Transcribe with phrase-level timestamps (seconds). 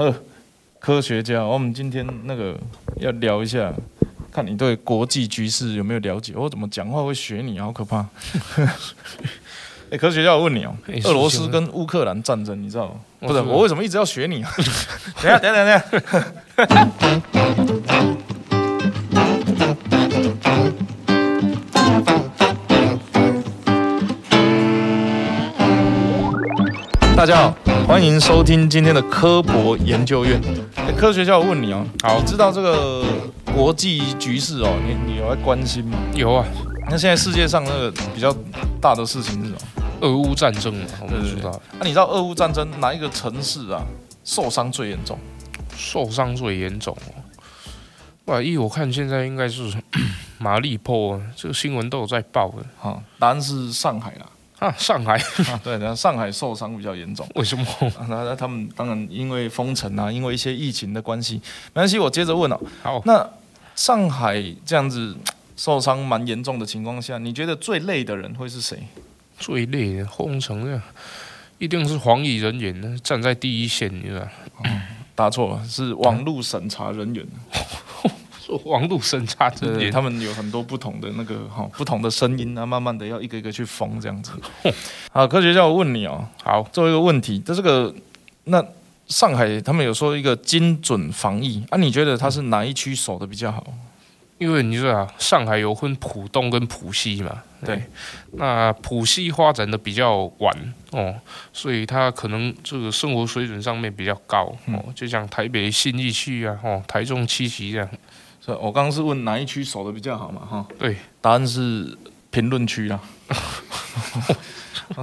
[0.00, 0.14] 呵，
[0.78, 2.58] 科学家，我们今天那个
[2.96, 3.70] 要聊一下，
[4.32, 6.32] 看你对国际局势有没有了解？
[6.34, 8.06] 我怎么讲话会学你，好可怕！
[8.56, 12.94] 哎、欸，科学家，我问你哦、喔，俄罗斯跟乌克兰战争，你知道吗？
[13.20, 14.50] 不是，我为什么一直要学你啊？
[15.20, 15.78] 等下，等下，
[16.56, 16.90] 等下。
[27.14, 27.54] 大家好，
[27.90, 30.40] 欢迎收听今天的科博研究院。
[30.76, 33.04] 欸、科学家，我问你哦，好，知道这个
[33.52, 35.98] 国际局势哦，你你有在关心吗？
[36.14, 36.46] 有啊。
[36.88, 38.32] 那现在世界上那个比较
[38.80, 39.58] 大的事情是什么？
[40.02, 41.60] 俄乌战争嘛，我们知道。
[41.72, 43.82] 那、啊、你知道俄乌战争哪一个城市啊
[44.22, 45.18] 受伤最严重？
[45.76, 47.42] 受伤最严重哦。
[48.26, 49.64] 哇，依我看现在应该是
[50.38, 52.64] 马利波，这个新闻都有在报的。
[52.78, 54.26] 哈，答案是上海啦。
[54.60, 55.16] 啊，上海，
[55.50, 57.66] 啊、对，然后上海受伤比较严重，为什么？
[58.08, 61.40] 那、啊、他们当然因为封城啊，因为一些疫情的关系，
[61.72, 62.60] 没关系，我接着问哦。
[62.82, 63.26] 好，那
[63.74, 65.16] 上海这样子
[65.56, 68.78] 受伤蛮严重的情况下，你觉得最累的人会是谁？
[69.38, 70.82] 最累的封城的，
[71.56, 74.28] 一定是防疫人员，站在第一线，你知道？
[74.64, 74.82] 嗯、
[75.14, 77.26] 答错了，是网络审查人员。
[78.64, 84.32] 网络审查之类，他们有很多不同的那个哈，不同的声音啊，慢慢的要一个一个去缝这样子。
[85.12, 87.94] 好，科学家，我问你哦，好，最后一个问题，这这个
[88.44, 88.64] 那
[89.08, 93.64] 上海他们有说一个精准防疫啊，你觉得他是哪一区守的比较好？
[94.38, 97.82] 因为你知道上海有分浦东跟浦西嘛，对，
[98.32, 101.14] 那浦西发展的比较晚哦，
[101.52, 107.88] 所以它可能这个生活水准上面比较高哦，就像台北新义区啊，哦，台中七期这样。
[108.46, 110.44] 我刚刚是问哪一区守的比较好嘛？
[110.44, 111.96] 哈，对，答案是
[112.30, 113.00] 评论区啦。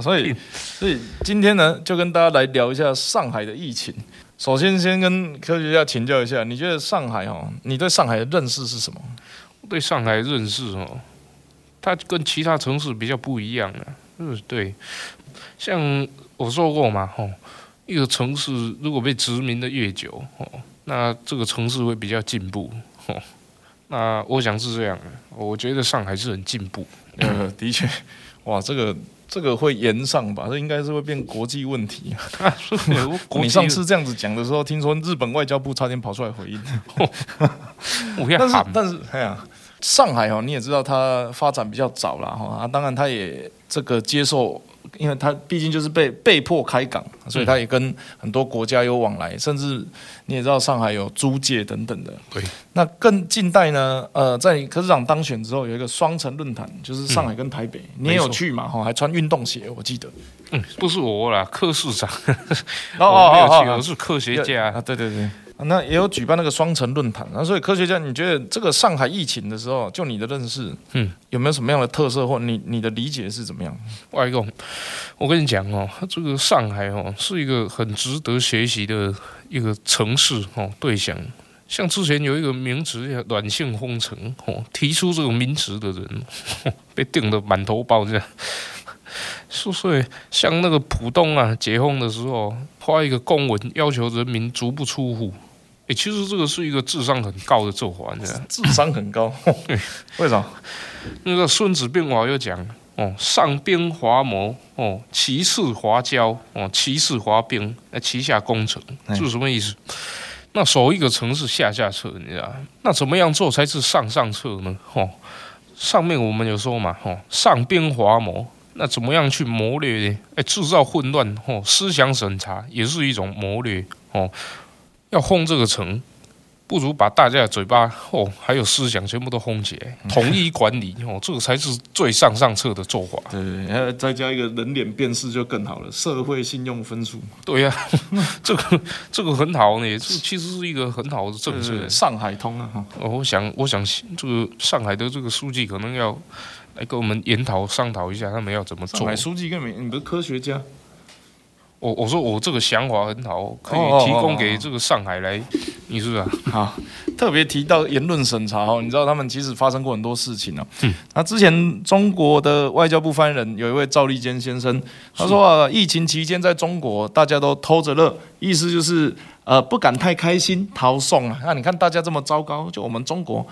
[0.02, 3.94] 所以，所以今天呢，就跟大家来聊一下上海的疫情。
[4.36, 9.00] 首先，先跟科学家请教一下，你觉得上海哦，你对上海的认识是什么？
[9.68, 11.00] 对上海认识哦，
[11.80, 13.86] 它跟其他城市比较不一样啊，
[14.18, 14.74] 嗯，对，
[15.58, 16.06] 像
[16.36, 17.30] 我说过嘛，哦，
[17.86, 20.46] 一个城市如果被殖民的越久，哦，
[20.84, 22.70] 那这个城市会比较进步，
[23.08, 23.22] 哦。
[23.88, 25.04] 那我想是这样的，
[25.36, 26.86] 我觉得上海是很进步。
[27.18, 27.88] 呃，的确，
[28.44, 28.94] 哇，这个
[29.26, 30.46] 这个会延上吧？
[30.48, 32.54] 这应该是会变国际问题啊！
[33.42, 36.62] 你上次这样子讲的时候，听说日本外交部差点跑出来回应。
[38.38, 39.36] 但是但是，哎呀，
[39.80, 44.62] 上海哦，你也知道它发展比较早了哈啊，当然它也这个接受。
[44.96, 49.84] 因为他毕竟就是被被迫开港，所以他也跟很多国家有往来，甚至
[50.26, 52.12] 你也知道上海有租界等等的。
[52.30, 54.08] 对，那更近代呢？
[54.12, 58.66] 呃，在柯市长当选之后，有一个双城论坛，就是上海跟台北，嗯、你也有去嘛？
[58.68, 60.08] 哈，还穿运动鞋，我记得。
[60.50, 62.08] 嗯，不是我啦，柯市长。
[62.98, 65.28] 哦哦哦，我是科学家啊，对对对。
[65.64, 73.76] 那也有举办那个双城论坛，那所以科学家，你觉得这个上海疫情的时候，就你的认识，嗯，有没有什么样的特色，或你你的理解是怎么样？
[74.12, 74.48] 外公，
[75.16, 79.12] 我跟你讲哦，这个上海哦，是一个很值得学习的
[79.48, 81.18] 一个城市哦，对象。
[81.66, 86.22] 像之前有一个名词叫“软性封城”哦，提出这个名词的人
[86.94, 88.24] 被定得满头包这样。
[89.50, 95.34] 所以像那个浦东啊，解封的时候发一个公文，要求人民足不出户。
[95.88, 98.40] 哎、欸，其实这个是一个智商很高的做法，你知道？
[98.46, 99.32] 智商很高，
[100.18, 100.44] 为什么？
[101.24, 102.58] 那个《孙子兵法》又讲
[102.96, 109.74] 哦，上兵伐谋哦，其次伐交哦，其次伐兵，那其下攻城，这是什么意思？
[110.52, 112.54] 那守一个城市下下策，你知道？
[112.82, 114.76] 那怎么样做才是上上策呢？
[114.92, 115.08] 哦，
[115.74, 120.18] 上面我们有说嘛，哦，上兵伐谋，那怎么样去谋略呢？
[120.34, 123.82] 哎，制造混乱哦，思想审查也是一种谋略
[124.12, 124.30] 哦。
[125.10, 126.02] 要轰这个城，
[126.66, 133.18] 不如把大家的嘴巴哦，还有思想全部都轰起来，统一管理哦，这个才是最上上策的做法。
[133.30, 137.18] 对再加一个人脸辨识就更好了，社会信用分数。
[137.44, 137.88] 对呀、啊，
[138.44, 138.80] 这个
[139.10, 141.88] 这个很好呢，这其实是一个很好的政策。
[141.88, 142.70] 上海通啊，
[143.00, 143.82] 哦，我想我想
[144.16, 146.16] 这个上海的这个书记可能要
[146.74, 149.00] 来跟我们研讨商讨一下，他们要怎么做。
[149.00, 150.60] 上海书记跟你，你不是科学家？
[151.80, 155.40] 我我说我这个想法很好，可以提供给这个上海来，
[155.86, 156.26] 你是不是啊？
[156.50, 156.74] 好，
[157.16, 160.66] 特别提到言论审查哦，你知道他们其实发生过很多事情哦。
[160.82, 164.82] 嗯，那之前中国的外交部发言人有一位赵立坚先生，
[165.16, 169.14] 他说啊，疫情期间在中国大家都偷着乐，意思就是
[169.44, 171.38] 呃不敢太开心，逃送啊。
[171.44, 173.46] 那你看大家这么糟糕，就我们中国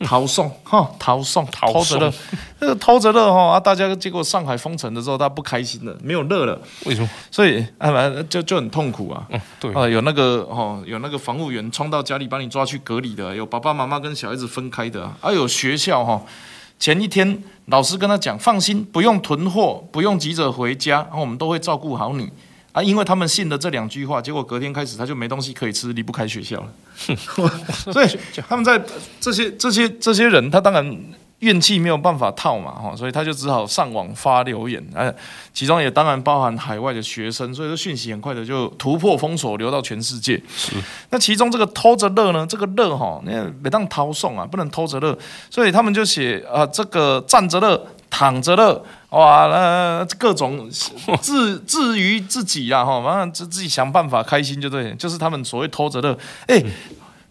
[0.00, 2.12] 逃送 哈，逃送，偷着乐，
[2.60, 3.60] 那个偷着乐哈啊！
[3.60, 6.60] 大家结果上海封城的时候，他不开心了，没有乐了。
[6.84, 7.08] 为什么？
[7.30, 7.90] 所以啊，
[8.28, 9.24] 就就很痛苦啊。
[9.30, 16.20] 嗯，对啊，有那个哦，有那个防务员冲到家里把你抓去隔离的，有爸爸妈妈跟小孩子分开的，啊，有学校哈，
[16.78, 22.28] 前一天老师跟他讲，放心，不用囤货，不用急着回家，然后我们都会照顾好你。
[22.74, 26.66] 啊，因为他们信了这两句话，结果隔天开始他就没东西可以吃，离不开学校了。
[27.92, 28.08] 所以
[28.48, 28.82] 他们在
[29.20, 31.04] 这些这些这些人，他当然
[31.38, 35.14] 怨气没有办法套嘛，哈，所以他就只好上网发留言，哎，
[35.52, 40.42] 其中也当然包含海外的学生，所以说讯息很快的就突破封锁，流到全世界。
[40.56, 40.72] 是，
[41.10, 45.16] 那其中这个偷着乐呢，这个乐哈，那每当逃送啊，不能偷着乐，
[45.48, 47.86] 所以他们就写啊，这个站着乐。
[48.16, 48.80] 躺着乐，
[49.10, 50.70] 哇，那各种
[51.20, 56.16] 自自于自己啦，哈，反正自自己想办法开心就对，就是他们所谓偷着乐。
[56.46, 56.62] 哎，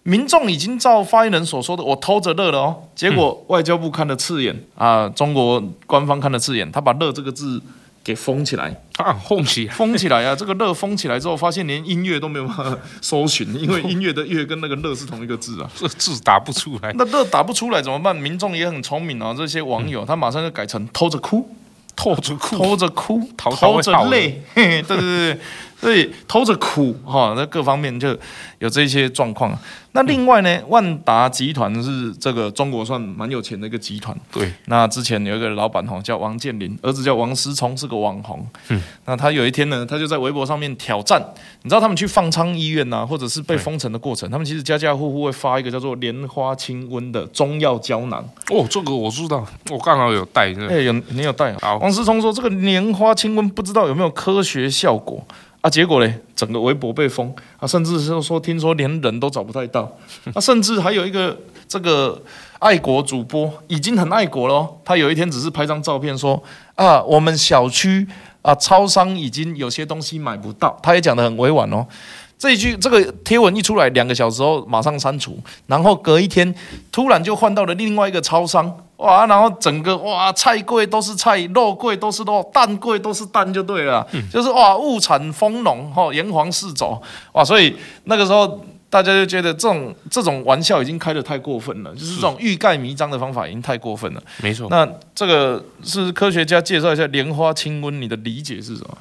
[0.04, 2.84] 民众已经照发言人所说的，我偷着乐了哦。
[2.94, 7.62] 结果外交部看了刺眼啊，中国官方看了刺眼，他把“乐”这个字。
[8.06, 9.14] 给封起来啊！
[9.28, 10.36] 封起封起来啊！
[10.36, 16.94] 这个乐封起来之后，发现连音乐都没有办法搜寻，因为音乐的乐跟那个乐是同一个字啊， 这字打不出来。
[16.94, 18.16] 那乐打不出来怎么办？
[18.16, 21.56] 民众也很聪明啊，这些网友他马上就改成偷着哭，
[21.96, 25.40] 偷着哭，偷着哭，偷着泪，对对对。
[25.84, 28.18] 所以偷着苦哈，那各方面就
[28.60, 29.54] 有这些状况。
[29.92, 34.18] 那另外呢，万达集团是这个中国算蛮有钱的一个集团。
[34.32, 38.48] 对，那之前有一个老板哈叫王健林，儿子叫王思聪，是个网红。
[38.70, 41.22] 嗯，那他有一天呢，他就在微博上面挑战。
[41.62, 48.24] 你知道他们去方舱医院呐，或者是被封城的过程，他们其实家家户户会发一个叫做莲花清瘟的中药胶囊。
[48.50, 50.52] 哦，这个我知道，我刚好有带。
[50.70, 51.54] 哎，有你有带。
[51.60, 55.24] 好，王思聪说这个莲花清瘟不知道有没有科学效果。
[55.64, 59.90] 啊，结果呢，整个微博被封啊，甚至是说，听说连人都找不太到
[60.34, 61.38] 啊，甚至还有一个
[61.70, 62.22] 这个
[62.60, 66.44] 爱国主播已经很爱国了，他有一天只是拍张照片说
[66.76, 68.06] 啊，我们小区
[68.42, 71.88] 啊，超商已经有些东西买不到，他也讲得很委婉哦。
[72.44, 76.54] 这一句这个贴文一出来，两个小时后马上删除，然后隔一天
[76.92, 78.70] 突然就换到了另外一个超商。
[78.98, 87.02] 哇，然后整个哇，菜柜都是菜，肉柜都是肉，蛋柜都是蛋，就对了，嗯、就是哇，物产丰隆，哈，炎黄四走，
[87.32, 87.74] 哇，所以
[88.04, 94.22] 那个时候大家就觉得这种这种玩笑已经开得太过分了，就是这种欲盖弥彰的方法已经太过分了。
[94.42, 94.86] 没错，那
[95.16, 98.98] 这个是科学家介绍一下莲花清瘟，你的理解是什么？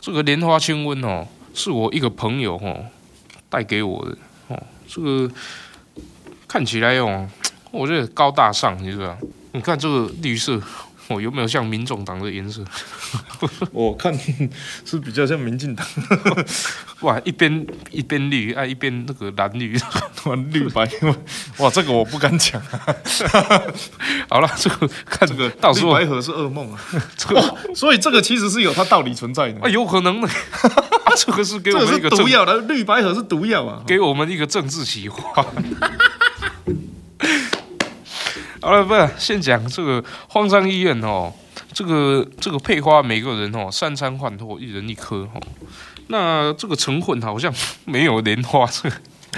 [0.00, 2.84] 这个莲花清瘟哦，是我一个朋友哦
[3.48, 4.16] 带给我的
[4.48, 5.30] 哦，这个
[6.46, 7.28] 看起来哦。
[7.70, 9.16] 我觉得高大上，你知道？
[9.52, 10.60] 你看这个绿色，
[11.10, 12.64] 哦，有没有像民众党的颜色？
[13.72, 14.16] 我看
[14.84, 15.84] 是比较像民进党。
[17.02, 19.76] 哇，一边一边绿，啊，一边那个蓝绿，
[20.52, 20.88] 绿白。
[21.58, 22.62] 哇，这个我不敢讲。
[24.28, 26.80] 好了，这个看这个，到时候绿白河是噩梦啊。
[27.32, 29.60] 哇，所以这个其实是有它道理存在的。
[29.60, 30.28] 啊，有可能的。
[30.28, 35.44] 啊，这个是给我们一个毒药的，绿白河是毒药啊，给我们一个政治企划。
[38.62, 41.32] 好了，不是先讲这个荒山医院哦，
[41.72, 45.40] 这个这个配花每个人哦三餐饭后一人一颗哦，
[46.08, 47.52] 那这个成分好像
[47.86, 48.96] 没有莲花这个，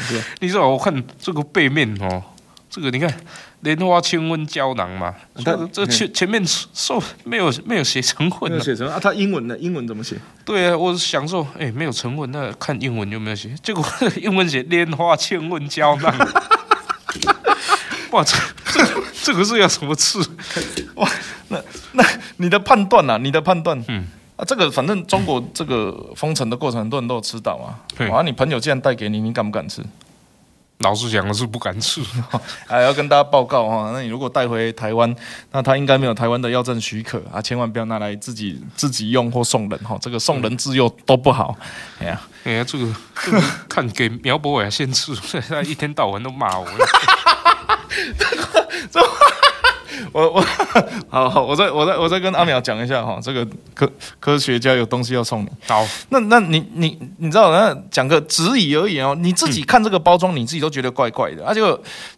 [0.08, 0.20] 对。
[0.40, 2.22] 你知道我看这个背面哦，
[2.68, 3.14] 这个你看
[3.60, 5.14] 莲花清瘟胶囊嘛，
[5.44, 10.16] 它这前前面受没有没有写成分，没有写成啊，它英文的英文怎么写？
[10.44, 13.54] 对啊，我想说哎没有成分，那看英文有没有写？
[13.62, 13.84] 结果
[14.20, 16.12] 英文写莲花清瘟胶囊，
[18.12, 18.36] 哇这。
[19.22, 20.18] 这个是要什么吃？
[20.96, 21.08] 哇，
[21.48, 22.04] 那那
[22.38, 23.16] 你的判断呐？
[23.18, 24.04] 你的判断，嗯
[24.36, 27.78] 啊，这个反正中国这个封城的过程，很多人都有吃到啊。
[28.10, 29.80] 哇，你朋友既然带给你，你敢不敢吃？
[30.78, 32.02] 老实讲的是不敢吃，
[32.66, 33.92] 还 要跟大家报告哈。
[33.94, 35.14] 那你如果带回台湾，
[35.52, 39.96] 那他应该没有台湾的药证许可啊，千万不要拿来自己自己用或送人哈。
[40.00, 41.56] 这个送人自幼都不好。
[42.00, 42.92] 哎呀，哎呀，这个
[43.24, 45.14] 这个看给苗博伟先吃，
[45.48, 46.66] 他一天到晚都骂我。
[48.90, 49.00] 这，
[50.12, 50.40] 我我
[51.08, 55.48] 好好，我再我再我再跟阿淼讲一下哈，这个科科学家有东西要送你。
[55.66, 59.14] 好，那那你你你知道，那讲个质疑而已哦。
[59.18, 61.44] 你自己看这个包装，你自己都觉得怪怪的。
[61.46, 61.60] 而且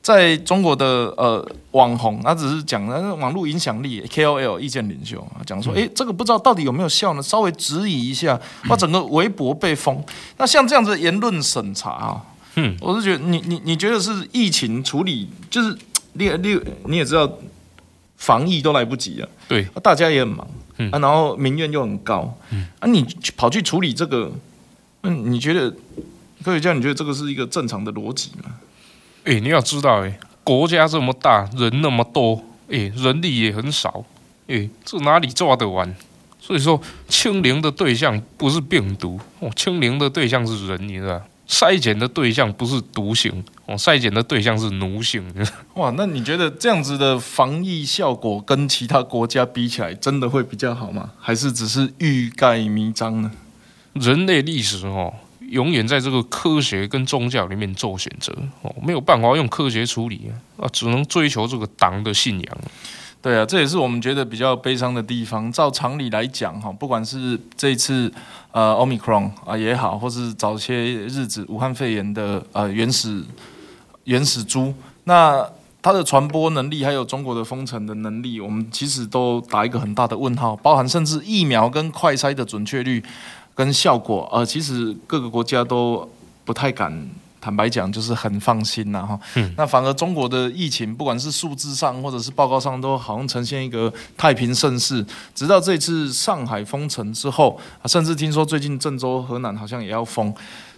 [0.01, 7.23] 在中国的呃网红，他只是讲那网络影响力 KOL 意见领袖讲说，哎，这个不知道到底有没有效呢？
[7.23, 10.03] 稍微质疑一下，把整个微博被封。
[10.39, 12.23] 那像这样子的言论审查啊，
[12.57, 15.77] 嗯，我是觉得你你你觉得是疫情处理就是。
[16.17, 17.29] 你你你也知道，
[18.17, 20.47] 防疫都来不及了，对，大家也很忙，
[20.77, 23.05] 嗯啊，然后民怨又很高，嗯啊，你
[23.37, 24.31] 跑去处理这个，
[25.03, 25.69] 嗯，你觉得
[26.45, 28.55] 科学家，你觉得这个是一个正常的逻辑吗？
[29.25, 34.05] 哎，你要知道，哎，国家这么大，人那么多，哎，人力也很少，
[34.47, 35.93] 哎，这哪里抓得完？
[36.41, 41.21] 所以说，清零的对象不是病毒，哦，清零的对象是人，你知道？
[41.49, 45.23] 筛检的对象不是毒性，哦，筛检的对象是奴性。
[45.75, 51.11] 哇，那你觉得这样子的防疫效果跟其他国家比起来，真的会比较好吗？
[51.19, 53.31] 还是只是欲盖弥彰呢？
[53.93, 62.59] 人类历史哦，永远在这个科学跟宗教里面做选择哦，没有办法用科学处理啊，只能追求这个党的信仰。
[63.25, 65.51] 对啊，这也是我们觉得比较悲伤的地方。
[65.51, 68.13] 照常理来讲，哈，不管是这次
[68.53, 73.25] 呃奥密克戎啊也好，或是早些日子武汉肺炎的呃原始
[74.05, 75.43] 原始株，那
[75.81, 80.55] 它的传播能力还有中国的封城的能力，我们其实都打一个很大的问号。
[80.57, 83.03] 包含甚至疫苗跟快筛的准确率
[83.55, 86.07] 跟效果，呃，其实各个国家都
[86.45, 87.09] 不太敢。
[87.45, 89.21] 坦白讲，就是很放心呐哈。
[89.55, 95.05] 那反而中国的疫情，不管是数字上或者是报告上，都好像呈现一个太平盛世。
[95.35, 100.33] 直到这次上海封城之后，啊甚至听说最近郑州、河南好像也要封。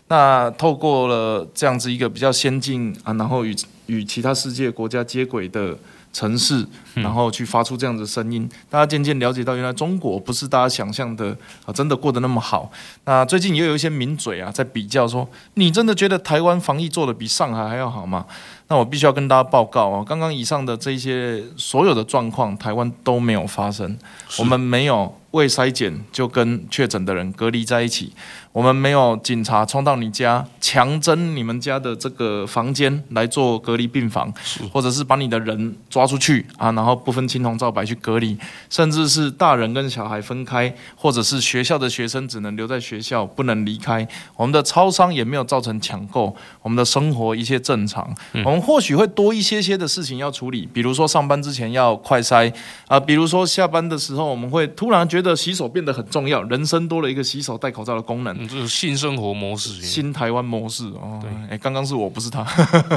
[0.08, 3.54] 那透过了这样子一个比较先进啊，然后与
[3.86, 5.78] 与其他世界国家接轨的。
[6.16, 12.72] 城市，然后去发出这样的声音，大家渐渐了解到，原来中国不是大家想象的啊，真的过得那么好。
[13.04, 18.24] 那最近也有一些名嘴啊，在比较说，你真的觉得台湾防疫做得比上海还要好吗？
[18.68, 23.98] 那我必须要跟大家报告啊，刚刚以上的这些所有的状况，台湾都没有发生，
[24.38, 28.12] 我们没有未筛检就跟确诊的人隔离在一起。
[28.52, 34.32] 我们没有警察冲到你家强征你们家的这个房间来做隔离病房，
[34.72, 38.34] 或者是把你的人抓出去啊，然后不分青红皂白去隔离，
[38.70, 44.08] 甚至是大人跟小孩分开，或者是学校的学生只能留在学校不能离开。
[44.36, 48.10] 我们的超商也没有造成抢购，我们的生活一切正常。
[48.42, 52.50] 我们或许会多一些些的事情要处理，比如说上班之前要快筛
[52.88, 58.46] 啊，比如说下班的时候我们会突然觉得洗手变得很重要，人生多了一个洗手戴口罩的功能。
[58.46, 61.18] 这是新生活模式，新台湾模式哦。
[61.20, 62.44] 对，哎，刚刚是我不是他，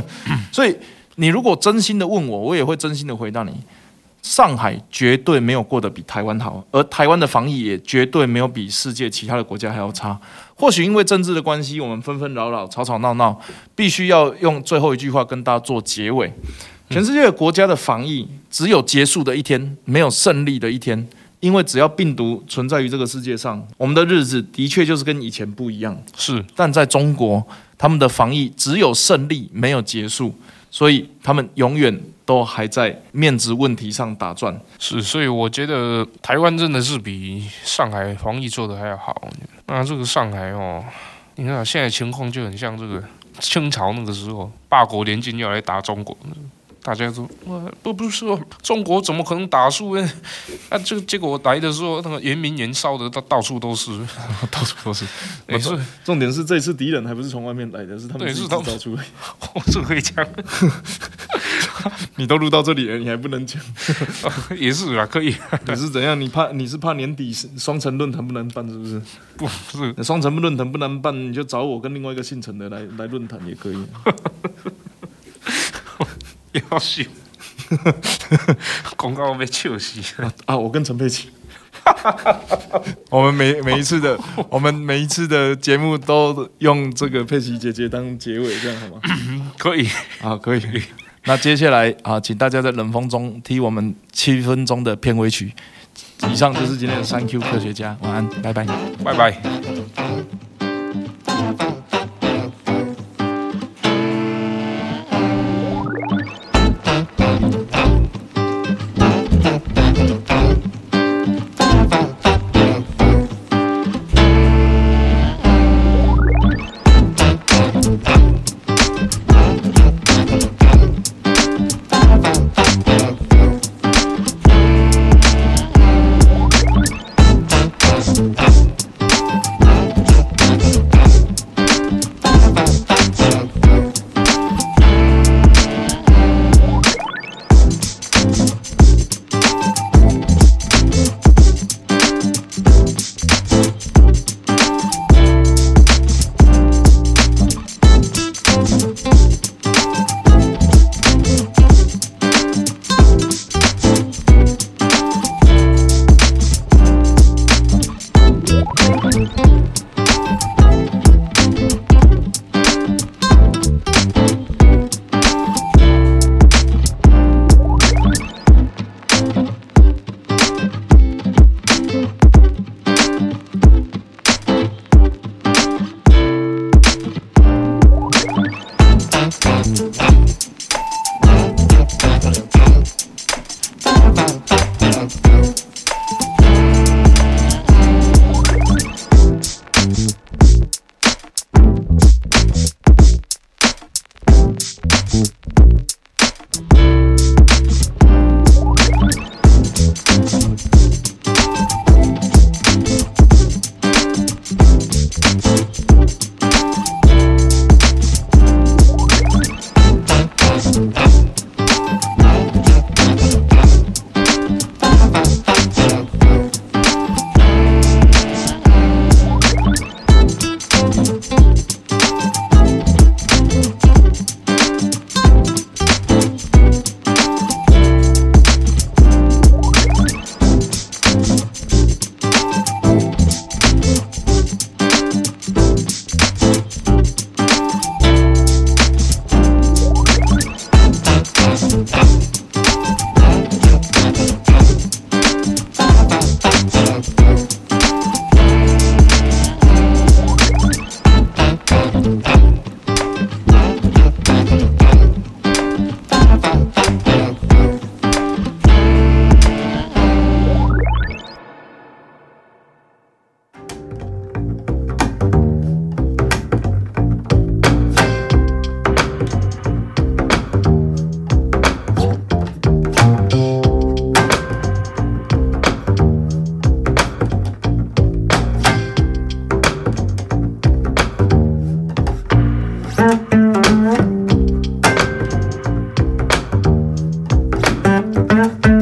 [0.52, 0.76] 所以
[1.16, 3.54] 你如果真心的问我，我也会真心的回答你。
[4.22, 10.20] 上海绝对没有过得比台湾好，而台湾的防疫也绝对没有比世界其他的国家还要差。
[10.56, 13.40] 或许因为政治的关系，我们纷纷扰扰、吵吵闹闹，
[13.74, 16.34] 必须要用最后一句话跟大家做结尾。
[16.90, 21.08] 全世界的国家的防疫只有结束的一天，没有胜利的一天。
[21.40, 25.98] 因为只要病毒存在于这个世界上，我们的日子的确就是跟以前不一样。
[26.18, 27.46] 是，但在中国，
[27.78, 30.34] 他们的防疫只有胜利，没有结束，
[30.70, 34.60] 所以他们永远都还在面子问题上打转。
[34.78, 39.30] 是，所以我觉得台湾真的是比上海防疫做得还要好。
[39.68, 40.84] 那这个上海哦，
[41.36, 43.02] 你看现在情况就很像这个
[43.40, 46.18] 清朝那个时候，八国联军要来打中国。
[46.90, 47.30] 大家说，
[47.84, 50.12] 不不是说中国怎么可能打输呢？
[50.70, 53.92] 啊，这个结果来的时候，那个圆明园烧的到到处都是，
[54.50, 55.06] 到处都是。
[55.46, 59.06] 没错，重点是这次敌人还不是从外面来的，是他们自己造出来。
[59.72, 60.26] 这可以讲，
[62.18, 63.62] 你都录到这里了，你还不能讲？
[64.58, 65.36] 也是啊，可以。
[65.68, 66.20] 你是怎样？
[66.20, 69.00] 你怕你是怕年底双城论坛不能办，是不是？
[69.38, 73.78] 不是，双城论坛不能办，你就找我跟另外一个姓陈的来来论坛也可以。
[76.54, 77.06] 要死！
[78.98, 80.02] 广告被笑死
[80.46, 80.58] 啊！
[80.58, 81.30] 我跟陈佩琪，
[83.10, 84.18] 我们每每一次的
[84.50, 89.02] 我们每一次的节目都用这个佩奇姐姐当结尾，这样好吗？
[89.58, 89.88] 可以
[90.22, 90.62] 啊，可以。
[91.26, 95.54] 那接下来啊，请大家在冷风中听我们七分钟的片尾曲。
[96.30, 98.66] 以上就是今天的 Thank you 科学家，晚安，拜拜，
[99.04, 99.42] 拜拜。
[288.40, 288.79] Gracias.